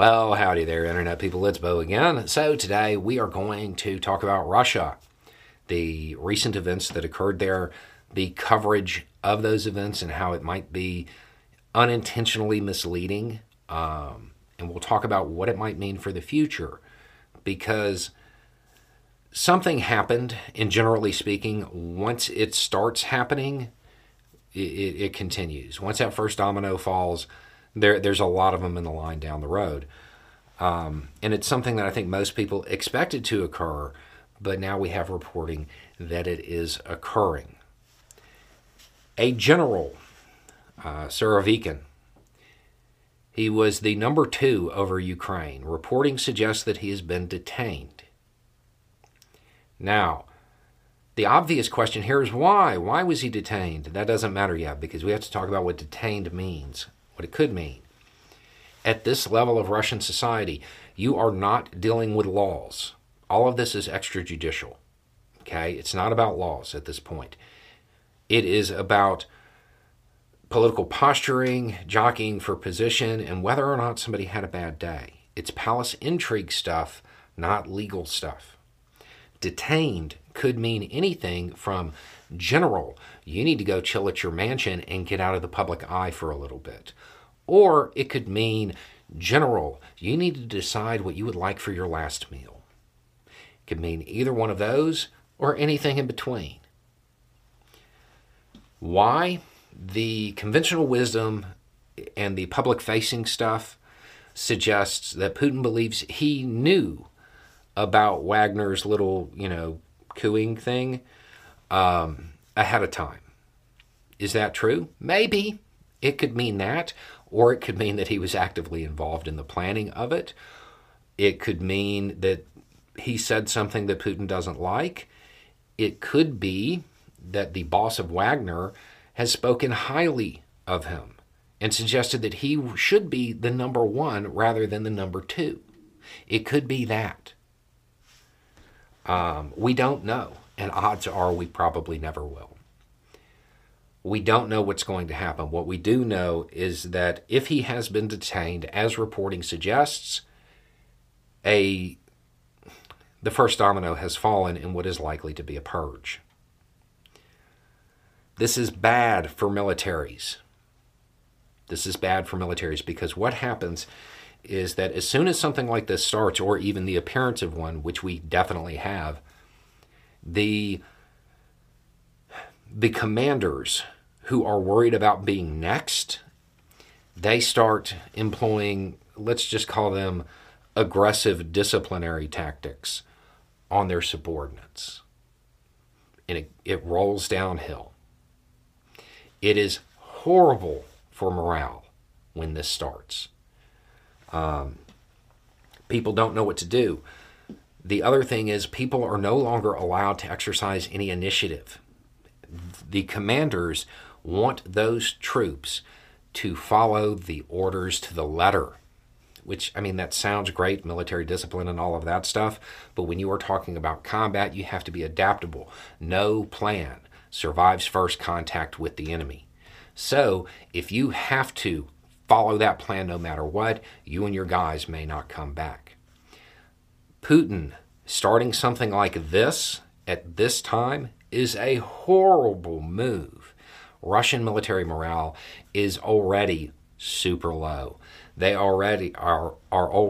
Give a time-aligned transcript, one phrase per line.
[0.00, 1.44] Well, howdy there, Internet people.
[1.44, 2.26] It's Beau again.
[2.26, 4.96] So, today we are going to talk about Russia,
[5.68, 7.70] the recent events that occurred there,
[8.10, 11.04] the coverage of those events, and how it might be
[11.74, 13.40] unintentionally misleading.
[13.68, 16.80] Um, and we'll talk about what it might mean for the future
[17.44, 18.08] because
[19.30, 23.70] something happened, and generally speaking, once it starts happening,
[24.54, 25.78] it, it, it continues.
[25.78, 27.26] Once that first domino falls,
[27.74, 29.86] there, there's a lot of them in the line down the road.
[30.58, 33.92] Um, and it's something that I think most people expected to occur,
[34.40, 35.66] but now we have reporting
[35.98, 37.56] that it is occurring.
[39.16, 39.96] A general,
[40.84, 41.08] uh,
[43.32, 45.64] he was the number two over Ukraine.
[45.64, 48.02] Reporting suggests that he has been detained.
[49.78, 50.24] Now,
[51.14, 52.76] the obvious question here is why?
[52.76, 53.86] Why was he detained?
[53.86, 56.86] That doesn't matter yet because we have to talk about what detained means
[57.20, 57.82] what it could mean.
[58.82, 60.62] At this level of Russian society,
[60.96, 62.94] you are not dealing with laws.
[63.28, 64.76] All of this is extrajudicial.
[65.42, 65.72] Okay?
[65.72, 67.36] It's not about laws at this point.
[68.30, 69.26] It is about
[70.48, 75.24] political posturing, jockeying for position, and whether or not somebody had a bad day.
[75.36, 77.02] It's palace intrigue stuff,
[77.36, 78.56] not legal stuff.
[79.40, 81.92] Detained could mean anything from
[82.36, 85.90] general, you need to go chill at your mansion and get out of the public
[85.90, 86.92] eye for a little bit,
[87.46, 88.74] or it could mean
[89.18, 92.62] general, you need to decide what you would like for your last meal.
[93.26, 96.60] It could mean either one of those or anything in between.
[98.78, 99.40] Why?
[99.74, 101.46] The conventional wisdom
[102.16, 103.78] and the public facing stuff
[104.34, 107.06] suggests that Putin believes he knew
[107.82, 109.80] about Wagner's little, you know,
[110.16, 111.00] cooing thing
[111.70, 113.20] um, ahead of time.
[114.18, 114.88] Is that true?
[114.98, 115.58] Maybe.
[116.02, 116.94] It could mean that
[117.30, 120.34] or it could mean that he was actively involved in the planning of it.
[121.16, 122.46] It could mean that
[122.98, 125.08] he said something that Putin doesn't like.
[125.78, 126.82] It could be
[127.30, 128.72] that the boss of Wagner
[129.14, 131.14] has spoken highly of him
[131.60, 135.60] and suggested that he should be the number one rather than the number two.
[136.26, 137.34] It could be that.
[139.10, 142.50] Um, we don't know, and odds are we probably never will
[144.02, 145.50] we don't know what's going to happen.
[145.50, 150.22] What we do know is that if he has been detained, as reporting suggests,
[151.44, 151.98] a
[153.22, 156.20] the first domino has fallen in what is likely to be a purge.
[158.36, 160.36] This is bad for militaries.
[161.68, 163.86] This is bad for militaries because what happens
[164.44, 167.82] is that as soon as something like this starts, or even the appearance of one,
[167.82, 169.20] which we definitely have,
[170.22, 170.80] the
[172.72, 173.82] the commanders
[174.24, 176.20] who are worried about being next,
[177.16, 180.24] they start employing, let's just call them
[180.76, 183.02] aggressive disciplinary tactics
[183.70, 185.02] on their subordinates.
[186.28, 187.92] And it, it rolls downhill.
[189.42, 191.86] It is horrible for morale
[192.32, 193.28] when this starts.
[194.32, 194.78] Um,
[195.88, 197.02] people don't know what to do.
[197.84, 201.78] The other thing is, people are no longer allowed to exercise any initiative
[202.88, 203.86] the commanders
[204.22, 205.82] want those troops
[206.32, 208.76] to follow the orders to the letter.
[209.42, 212.60] Which, I mean, that sounds great, military discipline and all of that stuff,
[212.94, 215.72] but when you are talking about combat, you have to be adaptable.
[215.98, 219.46] No plan survives first contact with the enemy.
[219.94, 221.88] So, if you have to
[222.30, 225.96] follow that plan no matter what, you and your guys may not come back.
[227.22, 227.72] Putin
[228.06, 233.52] starting something like this at this time is a horrible move.
[234.00, 235.34] Russian military morale
[235.74, 237.98] is already super low.
[238.36, 240.09] They already are are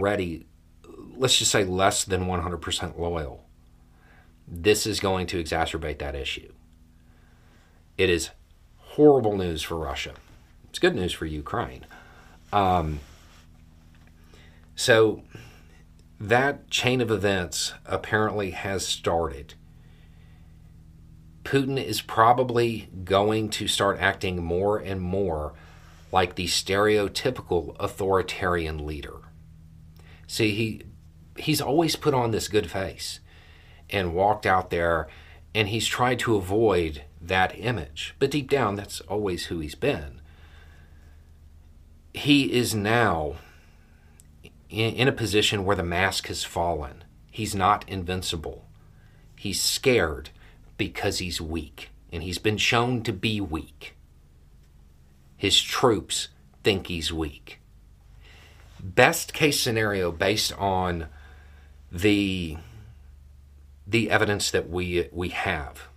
[0.00, 0.46] already,
[1.16, 3.44] let's just say, less than 100% loyal,
[4.48, 6.52] this is going to exacerbate that issue.
[7.98, 8.30] It is
[8.76, 10.14] horrible news for Russia.
[10.68, 11.84] It's good news for Ukraine.
[12.52, 13.00] Um,
[14.74, 15.22] so
[16.18, 19.54] that chain of events apparently has started.
[21.44, 25.52] Putin is probably going to start acting more and more
[26.12, 29.29] like the stereotypical authoritarian leader
[30.30, 30.82] See, he
[31.42, 33.18] he's always put on this good face
[33.90, 35.08] and walked out there
[35.56, 38.14] and he's tried to avoid that image.
[38.20, 40.20] But deep down, that's always who he's been.
[42.14, 43.38] He is now
[44.68, 47.02] in, in a position where the mask has fallen.
[47.32, 48.68] He's not invincible.
[49.34, 50.30] He's scared
[50.76, 53.96] because he's weak, and he's been shown to be weak.
[55.36, 56.28] His troops
[56.62, 57.59] think he's weak.
[58.82, 61.08] Best case scenario based on
[61.92, 62.56] the
[63.86, 65.88] the evidence that we we have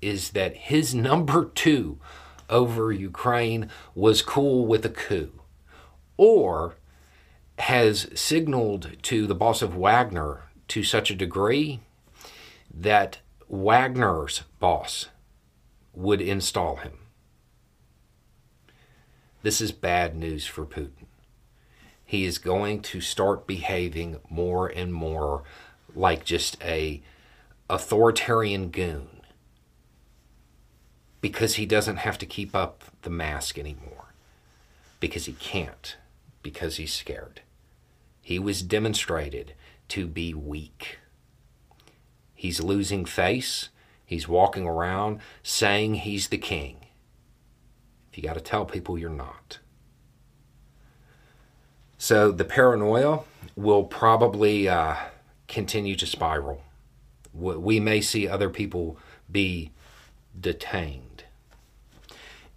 [0.00, 1.98] is that his number 2
[2.50, 5.32] over Ukraine was cool with a coup
[6.16, 6.76] or
[7.58, 11.80] has signaled to the boss of Wagner to such a degree
[12.72, 13.18] that
[13.48, 15.08] Wagner's boss
[15.92, 16.98] would install him.
[19.42, 21.06] This is bad news for Putin.
[22.04, 25.42] He is going to start behaving more and more
[25.94, 27.02] like just a
[27.70, 29.22] authoritarian goon
[31.20, 34.12] because he doesn't have to keep up the mask anymore
[35.00, 35.96] because he can't
[36.42, 37.40] because he's scared.
[38.20, 39.54] He was demonstrated
[39.88, 40.98] to be weak.
[42.34, 43.70] He's losing face.
[44.04, 46.86] He's walking around saying he's the king.
[48.10, 49.58] If you got to tell people you're not.
[52.04, 53.20] So the paranoia
[53.56, 54.96] will probably uh,
[55.48, 56.62] continue to spiral.
[57.32, 58.98] We may see other people
[59.32, 59.70] be
[60.38, 61.24] detained.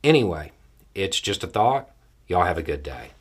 [0.03, 0.51] Anyway,
[0.94, 1.89] it's just a thought.
[2.27, 3.11] Y'all have a good day.